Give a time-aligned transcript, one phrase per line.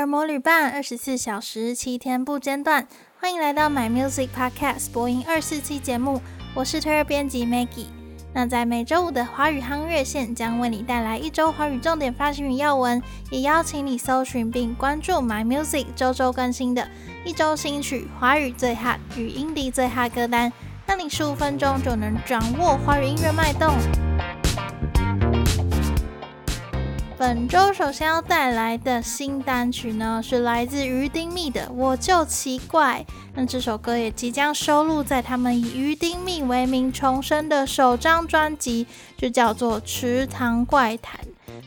[0.00, 2.86] 儿魔旅伴，二十四小时七天不间断。
[3.18, 6.22] 欢迎来到 My Music Podcast 播音二四七节目，
[6.54, 7.88] 我是推儿编辑 Maggie。
[8.32, 16.88] 那在每周五的华语夯乐线将为你带来一周华语重点发行与要闻，也邀请你搜寻并关注 My Music 周周更新的
[17.24, 20.50] 一周新曲、华语最 hot 与英迪最 hot 歌单，
[20.86, 23.74] 让你十五分钟就能掌握华语音乐脉动。
[27.20, 33.04] 本周首先要带来的新单曲呢，是来自鱼丁密的《我就奇怪》。
[33.34, 38.86] 那这首歌也即将收录在他们以鱼丁密为名重生的首张专辑，
[39.18, 41.20] 就叫做《池塘怪谈》。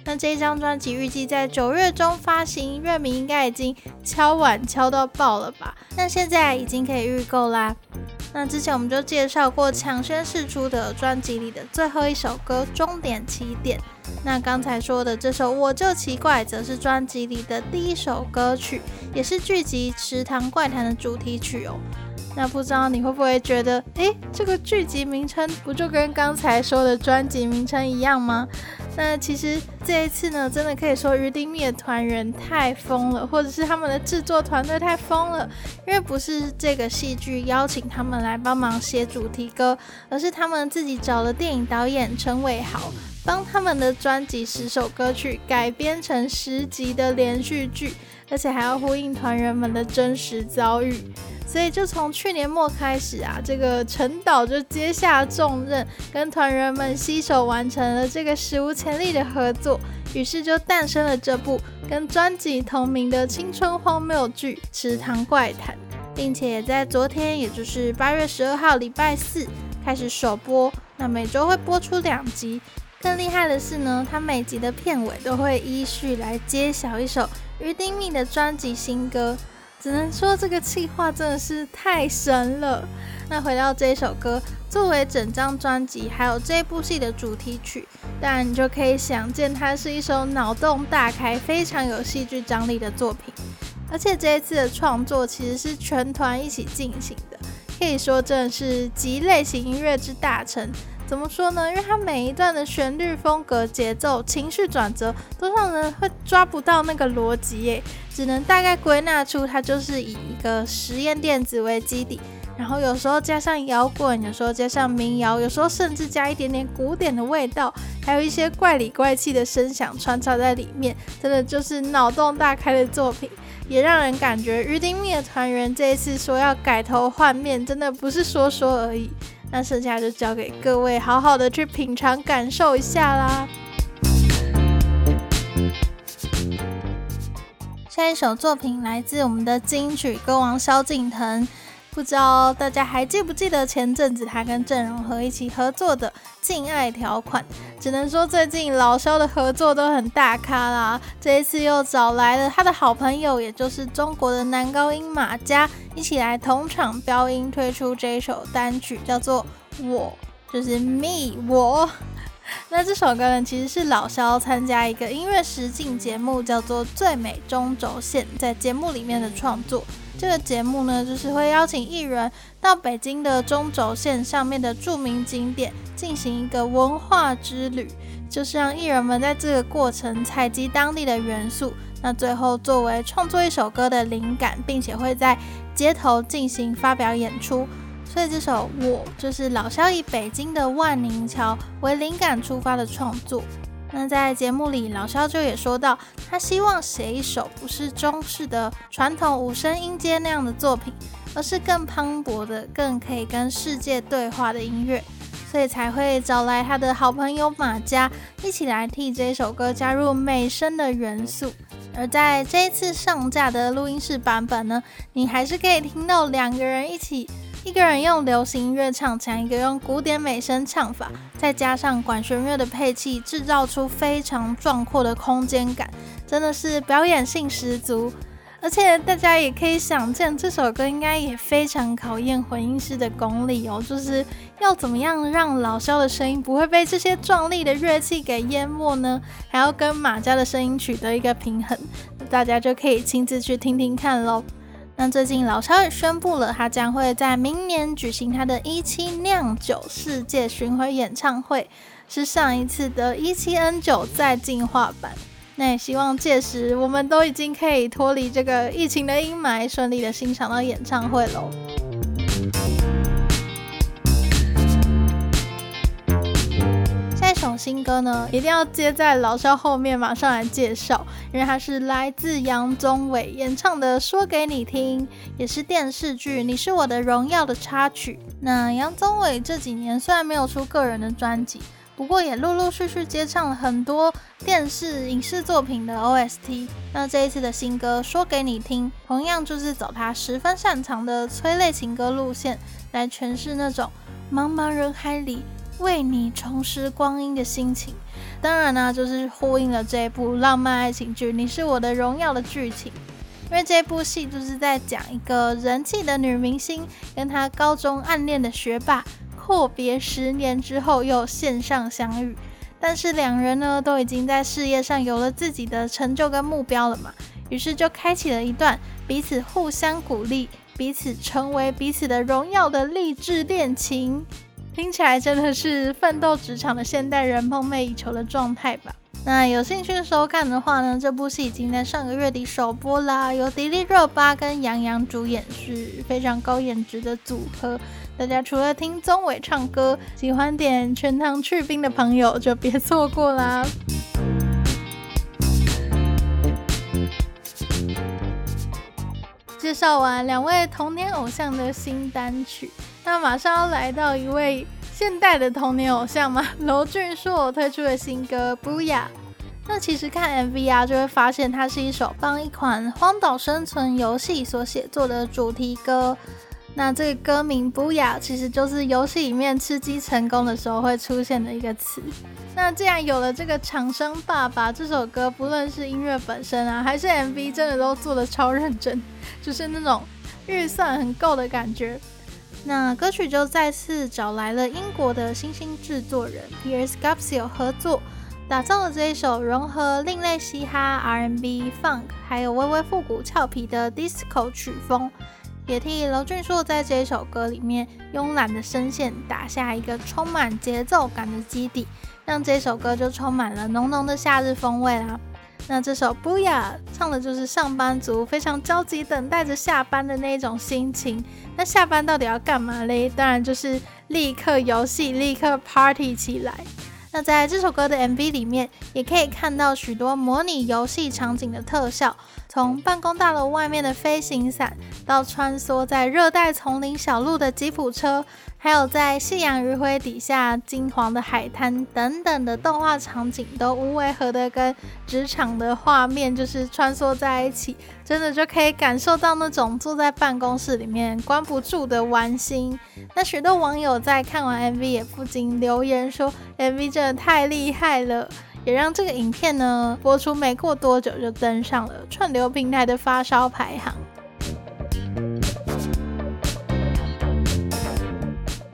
[0.06, 5.76] 那这张专辑预计在九月中发行，乐迷应该已经敲碗敲到爆了吧？
[5.96, 7.76] 那现在已经可以预购啦。
[8.34, 13.80] 那之前我们就介绍过抢先试出的专辑里的最后一首歌《终点起点》。
[14.26, 18.82] 那刚才说的这首《我就奇怪》则是专辑里的第一首歌曲，
[19.14, 21.76] 也是剧集《池塘怪谈》的主题曲哦。
[22.36, 28.48] 那不知道你会不会觉得，诶，这个剧集名称不就跟刚才说的专辑名称一样吗？
[28.96, 35.50] 那其实这一次呢，真的可以说鱼丁糸的团员太疯了，或者是他们的制作团队太疯了，
[35.88, 39.78] 因为不是这个戏剧邀请他们来帮忙写主题歌，
[40.10, 42.92] 而是他们自己找了电影导演陈伟豪。
[43.26, 47.94] 帮他们的专辑十首歌曲改编成十集的连续剧，
[48.30, 50.96] 而且还要呼应团员们的真实遭遇，
[51.46, 59.80] 所以就从去年末开始啊，这个陈导就接下重任，跟团员们携手完成了这个史无前例的合作，
[60.14, 65.76] 于是就诞生了这部跟专辑同名的青春荒谬剧《池塘怪谈》，
[66.16, 69.46] 并且在昨天，也就是八月十二号礼拜四
[69.86, 72.60] 开始首播，那每周会播出两集。
[73.02, 77.30] 更厉害的是呢，它每集的片尾都会依序来揭晓一首
[77.64, 79.38] 于丁敏的专辑新歌，
[79.80, 82.86] 只能说这个企划真的是太神了。
[83.30, 87.88] 那回到这首歌，作为整张专辑还有这部戏的主题曲，
[88.20, 93.34] 当然你就可以想见它是一首脑洞大开、非常有戏剧张力的作品。
[93.90, 97.40] 而且这一次的创作其实是全团一起进行的，
[97.80, 100.70] 可以说真的是集类型音乐之大成。
[101.06, 101.70] 怎么说呢？
[101.70, 112.20] 因为它每一段的旋律风格、节奏、情绪转折，都让人会抓不到那个逻辑耶，只能大概归纳出它就是以一个实验电子为基底，
[112.58, 117.72] 然后有时候加上摇滚，有时候加上民谣，有时候甚至加一点点古典的味道，
[118.04, 123.30] 还有一些怪里怪气的声响穿插在里面，真的就是脑洞大开的作品，
[123.68, 129.12] 也让人感觉鱼丁糸的团员这一次说要改头换面，真的不是说说而已。
[129.56, 133.48] 那剩下就交给各位好好的去品尝感受一下啦。
[137.88, 141.48] 下一首作品来自我们的金曲歌王萧敬腾。
[141.92, 146.10] 不知道大家还记不记得前阵子他跟郑容和一起合作的
[146.42, 147.44] 《敬爱条款》？
[147.80, 151.00] 只能说最近老萧的合作都很大咖啦。
[151.22, 159.46] 这一次又找来了他的好朋友，也就是中国的男高音马家，一起来同场飙音推出这一首单曲，叫做
[159.88, 160.12] 《我》，
[160.54, 161.90] 就是 Me 我。
[162.70, 169.84] 那这首歌呢，其实是老萧参加一个音乐实境节目，叫做《最美中轴线》，在节目里面的创作。
[170.18, 177.88] 这个节目呢，就是会邀请艺人到北京的中轴线上面的著名景点进行一个文化之旅，
[178.30, 185.36] 就是让艺人们在这个过程采集当地的元素，那最后作为创作一首歌的灵感，并且会在
[185.74, 187.66] 街头进行发表演出。
[188.06, 193.42] 所以这首《我》就是老萧以北京的万宁桥为灵感出发的创作。
[193.92, 195.98] 那在节目里，老萧就也说到，
[196.30, 200.92] 他希望写一首不是中式的传统五声音阶那样的作品，
[201.34, 205.02] 而是更磅礴的、更可以跟世界对话的音乐，
[205.50, 208.12] 所以才会找来他的好朋友马佳
[208.44, 211.52] 一起来替这首歌加入美声的元素。
[211.96, 214.82] 而在这一次上架的录音室版本呢，
[215.14, 217.30] 你还是可以听到两个人一起。
[217.66, 225.90] 一个人用流行音乐唱腔，一个用古典美声唱法，再加上管弦乐的配器，制造出非常壮阔的空间感，
[226.28, 228.12] 真的是表演性十足。
[228.62, 234.26] 而且大家也可以想见，这首歌应该也非常考验混音师的功力哦，就是
[234.60, 239.22] 要怎么样让老萧的声音不会被这些壮丽的乐器给淹没呢？
[239.50, 241.78] 还要跟马家的声音取得一个平衡，
[242.30, 244.44] 大家就可以亲自去听听看喽。
[244.96, 251.68] 那最近老肖也宣布了，他将会在明年举行他的一七酿酒世界巡回演唱会，
[252.08, 255.12] 是上一次的一七 N 九再进化版。
[255.56, 261.50] 那也希望届时我们都已经可以脱离这个疫情的阴霾，顺利的欣赏到演唱会喽。
[267.58, 275.02] 新歌呢，一定要接在老萧后面马上来介绍，因为它是来自杨宗纬演唱的《说给你听》，
[275.38, 278.20] 也是电视剧《你是我的荣耀》的插曲。
[278.42, 281.62] 那杨宗纬这几年虽然没有出个人的专辑。
[281.96, 286.68] 不过也陆陆续续接唱了很多电视影视作品的 OST。
[286.92, 292.58] 那这一次的新歌说给你听，同样就是走他十分擅长的催泪情歌路线，
[292.94, 293.92] 来诠释那种
[294.34, 295.44] 茫茫人海里
[295.80, 297.94] 为你重拾光阴的心情。
[298.42, 302.92] 当然呢，就是呼应了这一部浪漫爱情剧《你是我的荣耀》的剧情。
[303.50, 309.04] 因为这部戏就是在讲一个人气的女明星跟她高中暗恋的学霸。
[309.46, 312.34] 阔别十年之后又线上相遇，
[312.80, 317.14] 但是两人呢都已经在事业上有了自己的成就跟目标了嘛，
[317.50, 320.48] 于是就开启了一段彼此互相鼓励、
[320.78, 324.26] 彼此成为彼此的荣耀的励志恋情，
[324.76, 328.92] 听起来真的是奋斗职场的现代人梦寐以求的状态吧。
[329.26, 337.80] 那有兴趣收看的话呢，这部戏已经在上个月底首播啦，由迪丽热巴跟杨洋主演，是非常高颜值的组合。
[338.18, 343.66] 大家除了听宗伟唱歌，喜欢点全糖去冰的朋友就别错过啦！
[349.58, 352.70] 介绍完两位童年偶像的新单曲，
[353.06, 359.10] 那马上要来到一位现代的童年偶像嘛， 娄俊硕推出的新歌《不雅》。
[359.68, 366.18] 那其实看 MV 啊，就会发现它是一首帮一款荒岛生存游戏所写作的主题歌。
[366.76, 372.02] 那这个歌名不雅其实就是游戏里面吃鸡成功的时候会出现的一个词。
[372.56, 379.02] 那既然有了这个厂商爸爸，这首歌不论是音乐本身啊，还是 MV，真的都做得超认真，
[379.42, 380.02] 就是那种
[380.48, 382.00] 预算很够的感觉。
[382.66, 388.02] 那歌曲就再次找来了英国的新兴制作人 Piers Gapsio 合作，
[388.48, 395.12] 打造了这一首融合另类嘻哈、R&B、Funk，还有微微复古俏皮的 Disco 曲风。
[395.66, 401.88] 也替娄俊硕在这一首歌里面慵懒的声线打下一个充满节奏感的基底，
[402.26, 405.18] 让这首歌就充满了浓浓的夏日风味啦。
[405.68, 406.62] 那这首《Buya》
[406.96, 411.24] 唱的就是上班族非常焦急等待着下班的那种心情。
[411.56, 413.10] 那下班到底要干嘛嘞？
[413.10, 416.54] 当然就是立刻游戏，立刻 party 起来。
[417.16, 422.18] 那在这首歌的 MV 里面，也可以看到许多模拟游戏场景的特效，
[422.50, 428.26] 从办公大楼外面的飞行伞，到穿梭在热带丛林小路的吉普车，
[428.64, 434.74] 还有在夕阳余晖底下金黄的海滩等等的动画场景，都无违和的跟
[435.06, 442.80] 职场的画面就是穿梭在一起，真的就可以感受到那种坐在办公室里面关不住的玩心。
[443.14, 448.30] 那许多网友在看完 MV 也不禁留言说，MV 真的太厉害了，
[448.64, 453.94] 也让这个影片呢播出没过多久就登上了串流平台的发烧排行。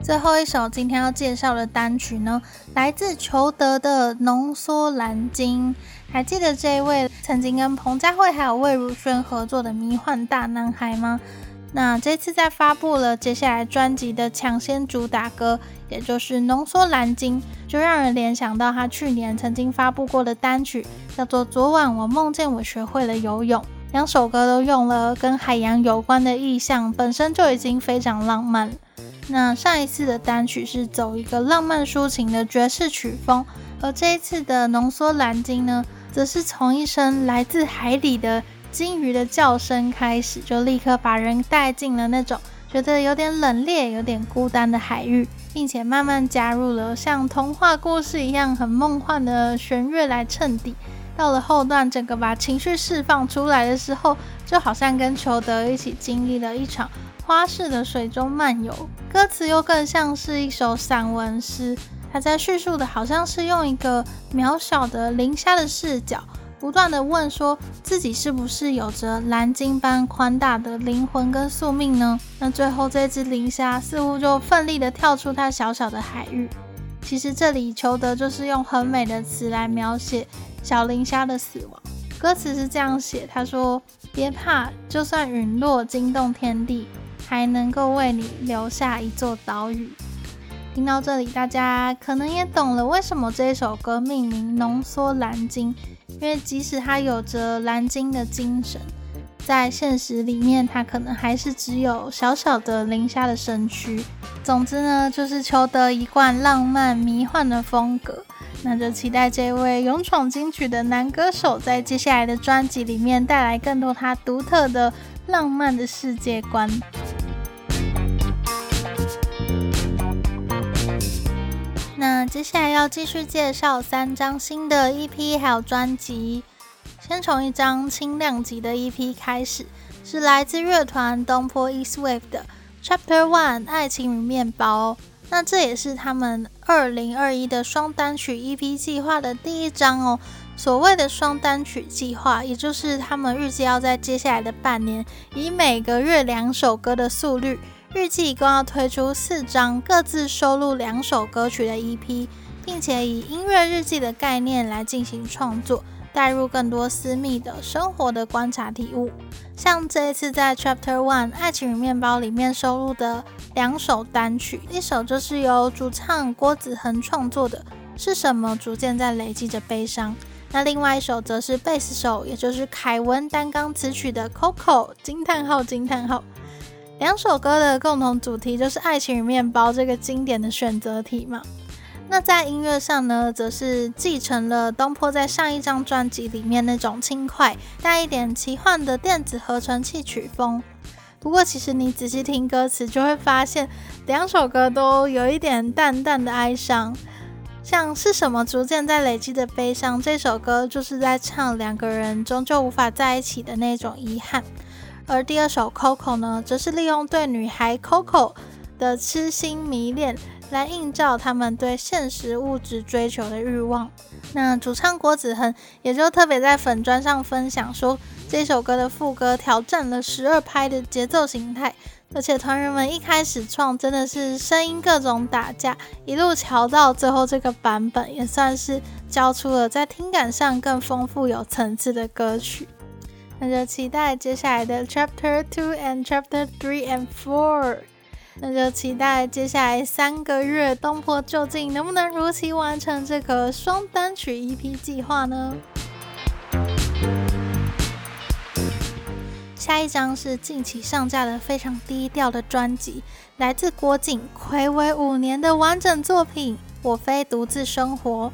[0.09, 2.41] 最后一首今天要介绍的单曲呢，
[2.73, 5.75] 来自裘德的《浓缩蓝鲸》。
[6.11, 11.19] 还记得这一位曾经跟彭佳慧还有魏如萱合作的迷幻大男孩吗？
[11.73, 17.39] 那这次在发布了接下来专辑的抢先主打歌，也就是《浓缩蓝鲸》，
[17.71, 20.83] 就让人联想到他去年曾经发布过的单曲，
[21.15, 23.61] 叫做《昨晚我梦见我学会了游泳》。
[23.91, 28.71] 两首歌都用了跟海洋有关的意象，本身就已经非常浪漫。
[29.31, 33.45] 那上一次的单曲是走一个浪漫抒情的爵士曲风，
[33.79, 42.39] 而这一次的浓缩蓝鲸呢，则是从一声来自海底的鲸鱼的叫声开始，就立刻把人带进了那种
[42.71, 50.75] 觉得有点冷冽、有点孤单的海域，并且慢慢加入了像童话故事一样很梦幻的弦乐来衬底。
[51.19, 56.89] 到了后段，整个把情绪释放出来的时候，就好像跟裘德一起经历了一场。
[57.25, 58.73] 花式的水中漫游，
[59.11, 61.77] 歌词又更像是一首散文诗。
[62.13, 64.01] 他在叙述的好像是用一个
[64.33, 66.23] 渺小的磷虾的视角，
[66.57, 72.17] 不断地问说自己是不是有着蓝鲸般宽大的灵魂跟宿命呢？
[72.39, 76.49] 那最后这只磷虾似乎就奋力地跳出它小小的海域。
[77.01, 80.25] 其实这里裘德就是用很美的词来描写
[80.63, 81.81] 小磷虾的死亡。
[82.19, 86.87] 歌词是这样写：他说，别怕，就算陨落惊动天地。
[87.27, 89.93] 还能够为你留下一座岛屿。
[90.73, 95.71] 听到这里，大家可能也懂了为什么这首歌命名《浓缩蓝鲸》，
[96.07, 98.81] 因为即使它有着蓝鲸的精神，
[99.45, 104.03] 在现实里面，它可能还是只有小小的磷虾的身躯。
[104.43, 108.25] 总之呢，就是求得一贯浪漫迷幻的风格。
[108.61, 114.93] 那就期待这位勇闯金曲的男歌手，在接下来的专辑里面带来更多他独特的
[115.27, 116.69] 浪漫的世界观。
[121.95, 126.43] 那接下来要继续介绍三张新的 EP 还有专辑。
[126.99, 129.65] 先从一张轻量级的 EP 开始，
[130.05, 132.45] 是来自乐团东坡 East Wave 的
[132.83, 134.95] Chapter One《爱情与面包》。
[135.29, 140.19] 那这也是他们二零二一的双单曲 EP 计划的第一张哦。
[140.55, 147.59] 所谓的双单曲计划，也就是他们预计要在接下来的半年，以每个月两首歌的速率，
[147.93, 152.27] 预计一共要推出四张各自收录两首歌曲的 EP，
[152.65, 155.83] 并且以音乐日记的概念来进行创作。
[156.11, 159.11] 带入更多私密的生活的观察体悟，
[159.55, 163.23] 像这一次在 Chapter One《爱情与面包》里面收录的
[163.55, 167.65] 两首单曲，一首就是由主唱郭子恒创作的，
[167.97, 170.15] 是什么逐渐在累积着悲伤？
[170.51, 176.23] 那另外一首则是贝斯手，也就是凯文担纲词曲的 Coco 惊叹号惊叹号。
[176.99, 181.41] 两首歌的共同主题就是爱情与面包这个经典的选择题嘛。
[182.09, 190.63] 那在音乐上呢，则是继承了东坡在上一张专辑里面那种轻快带一点奇幻的电子合成器曲风。
[191.19, 193.67] 不过，其实你仔细听歌词，就会发现
[194.05, 196.95] 两首歌都有一点淡淡的哀伤。
[197.61, 204.43] 像是什么逐渐在累积的悲伤，这首歌就是在唱两个人终究无法在一起的那种遗憾。
[205.05, 208.33] 而第二首 Coco 呢，则是利用对女孩 Coco
[208.79, 210.17] 的痴心迷恋。
[210.51, 213.89] 来映照他们对现实物质追求的欲望。
[214.33, 221.73] 那主唱郭子恒也就特别在粉砖上分享说，这首歌的副歌挑战了十二拍的节奏形态，
[222.13, 232.67] 而且团员们一开始创真的是声音各种打架，一路调到最后这个版本，也算是交出了在听感上更丰富有层次的歌曲。
[233.39, 237.77] 那就期待接下来的 Chapter Two and Chapter Three and Four。
[238.41, 245.53] 那就期待接下来三个月，东坡究竟能不能如期完成这个双单曲 EP 计划呢？
[249.55, 253.03] 下一张是近期上架的非常低调的专辑，
[253.35, 258.27] 来自郭静，睽违五年的完整作品《我非独自生活》。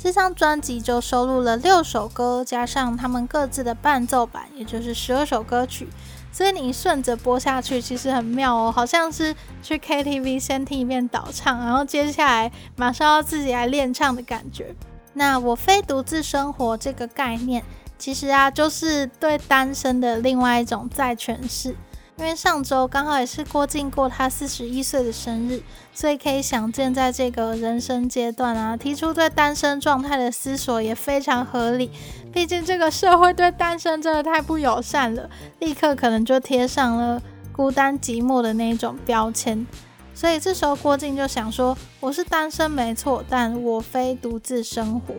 [0.00, 5.88] 这张专辑就收录了六首歌，加上他们各自的伴奏版，也就是十二首歌曲。
[6.30, 14.74] 所以你顺着播下去，其实很妙哦，好像是去 KTV 先听一遍导唱，然后接下来马上要自己来练唱的感觉。
[15.14, 17.64] 那我非独自生活这个概念，
[17.98, 21.74] 其实啊，就是对单身的另外一种再诠释。
[22.18, 25.62] 因为上周刚好也是郭靖过他四十一岁的生日，
[25.94, 31.92] 所以可以想见，在这个人生阶段啊，提出对单身状态的思索也非常合理。
[32.32, 37.22] 毕竟这个社会对单身真的太不友善了，立刻可能就贴上了
[37.52, 39.64] 孤单寂寞的那一种标签。
[40.12, 45.14] 所以这时候郭靖就想说：“我是单身没错，但我非独自生活。”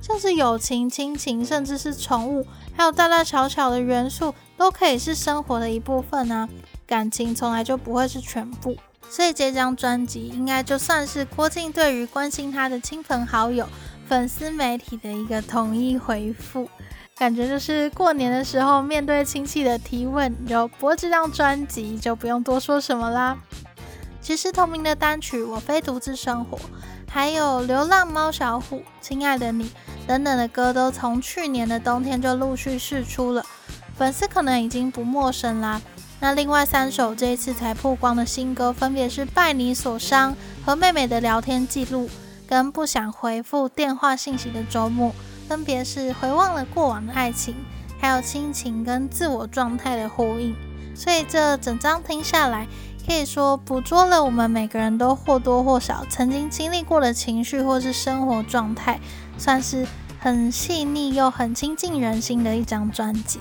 [0.00, 6.46] 像是友情、亲情，甚至是宠物，还有大大小小的元素，都可以是生活的一部分啊。
[6.86, 8.76] 感情从来就不会是全部，
[9.08, 13.66] 所以这张专辑应该就算是郭靖对于关心他的亲朋好友、
[14.06, 16.68] 粉丝媒体的一个统一回复。
[17.14, 23.36] 感觉就是过年的时候面对亲戚的提问，就播这张专辑，就不用多说什么啦。
[24.20, 26.56] 其实同名的单曲《我非独自生活》。
[27.10, 29.64] 还有《流浪猫小虎》、《亲爱的你》
[30.06, 33.44] 等等的歌，都从去年的冬天就陆续释出了，
[33.98, 35.82] 粉丝可能已经不陌生啦。
[36.20, 40.32] 那另外三首这一次才曝光的新歌，分别是《拜你所伤》
[40.64, 42.08] 和妹妹的聊天记录，
[42.46, 45.10] 跟《不想回复电话信息的周末》，
[45.48, 47.56] 分别是回望了过往的爱情，
[48.00, 50.54] 还有亲情跟自我状态的呼应。
[50.94, 52.68] 所以这整张听下来，
[53.04, 59.00] 可以说捕捉了我们每个人都或多或少曾经经历过的情绪或是生活状态，
[59.36, 59.86] 算是
[60.20, 63.38] 很细腻又很亲近人心的一张专辑。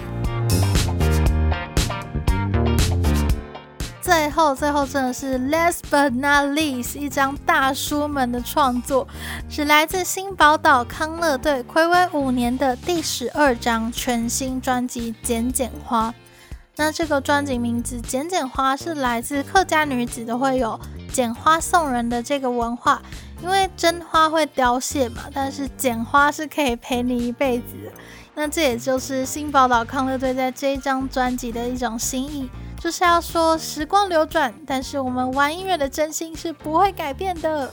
[4.08, 9.06] 最后，最后真的是 last but not least 一张大叔们的创作，
[9.50, 16.10] 是来自新宝岛康乐队睽违五年的第十二张全新专辑《剪剪花》。
[16.78, 20.80] 那这个专辑名字《剪剪花》是来自客家女子都会有
[21.12, 23.02] 剪花送人的这个文化。
[23.44, 27.66] 因为真花会凋谢嘛，但是剪花是可以陪你一辈子。
[28.36, 32.50] 那这也就是新宝岛康乐队在这一张专辑的一种心意，
[32.80, 37.72] 就是要说时光流转，但是我们玩音乐的真心是不会改变的。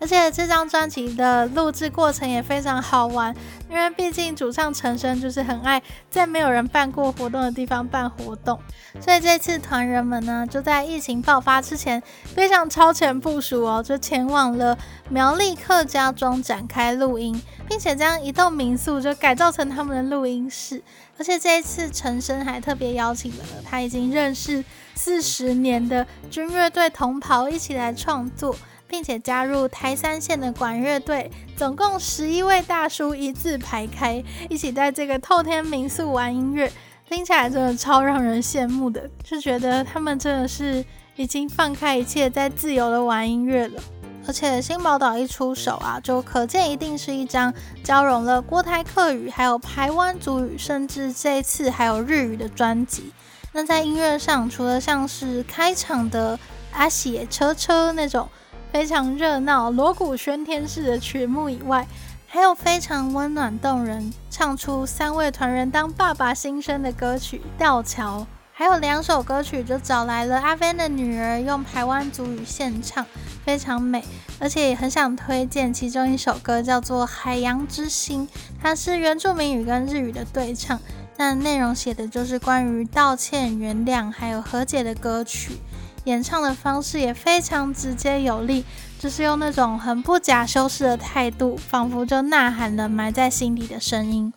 [0.00, 3.34] 而且这张专辑的录制过程也非常好玩，
[3.70, 8.58] 因为毕竟主唱陈昇就是很爱在没有人办过活动的地方办活动，
[9.00, 12.02] 所以这次团人们呢就在疫情爆发之前
[12.34, 14.76] 非常超前部署哦，就前往了
[15.08, 20.82] 苗栗客家庄展开录音，并且将一栋民宿就改造成他们的录音室。
[21.16, 24.64] 而且这一次陈昇还特别邀请了他已经认识
[24.96, 28.54] 四十年的军乐队同袍一起来创作。
[28.86, 36.70] 并且加入台三线的管乐队，总共十一位大叔一字排开，一起在这个透天民宿玩音乐，
[37.08, 40.84] 听起来真的超让人羡慕的，就觉得他们真的是
[41.16, 43.82] 已经放开一切，在自由的玩音乐了。
[44.26, 53.12] 而且新宝岛一出手啊，就可见一定是一张交融了国台客语，还有台湾族语，甚至这一次还有日语的专辑。
[53.52, 56.38] 那在音乐上，除了像是开场的
[56.72, 58.28] 阿喜车车那种。
[58.74, 61.86] 非常热闹、锣鼓喧天式的曲目以外，
[62.26, 73.06] 还有非常温暖动人，唱出三位团员当爸爸心声的歌曲《吊桥》，还有两首歌曲就找来了阿 Van 的女儿用台湾族语献唱，
[73.44, 74.02] 非常美。
[74.40, 78.26] 而且也很想推荐其中一首歌，叫做《海洋之心》，
[78.60, 80.80] 它是原住民语跟日语的对唱，
[81.16, 85.60] 但内容写的就是关于道歉、原谅还有和解的歌曲。
[86.04, 88.64] 演唱的方式也非常直接有力，
[88.98, 94.32] 就是用那种很不假修饰的态度，仿佛就呐喊了埋在心底的声音。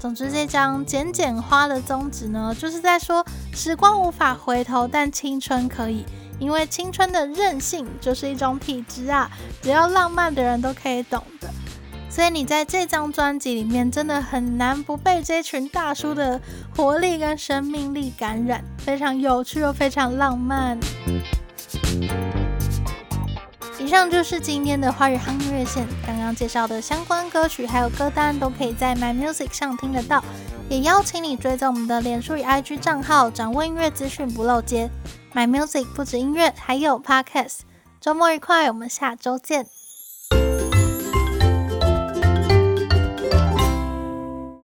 [0.00, 6.04] 总之，这张剪剪花的宗旨呢，就是在说时光无法回头，但青春可以，
[6.38, 9.30] 因为青春的韧性就是一种体质啊，
[9.60, 11.50] 只要浪漫的人都可以懂的。
[12.10, 16.40] 所以你在这张专辑里面，真的很难不被这群大叔的
[16.74, 20.78] 活力跟生命力感染，非常有趣又非常浪漫。
[23.78, 30.22] 以上就是今天的花语夯音乐线，刚刚介绍的相关歌曲还有歌单都可以在 My Music 上听得到，
[30.68, 34.90] 也邀请你追踪我们的脸书与 IG 账号，掌握音乐资讯不漏接。
[35.32, 37.60] My Music 不止音乐，还有 Podcast。
[38.00, 39.77] 周末愉快，我们下周见。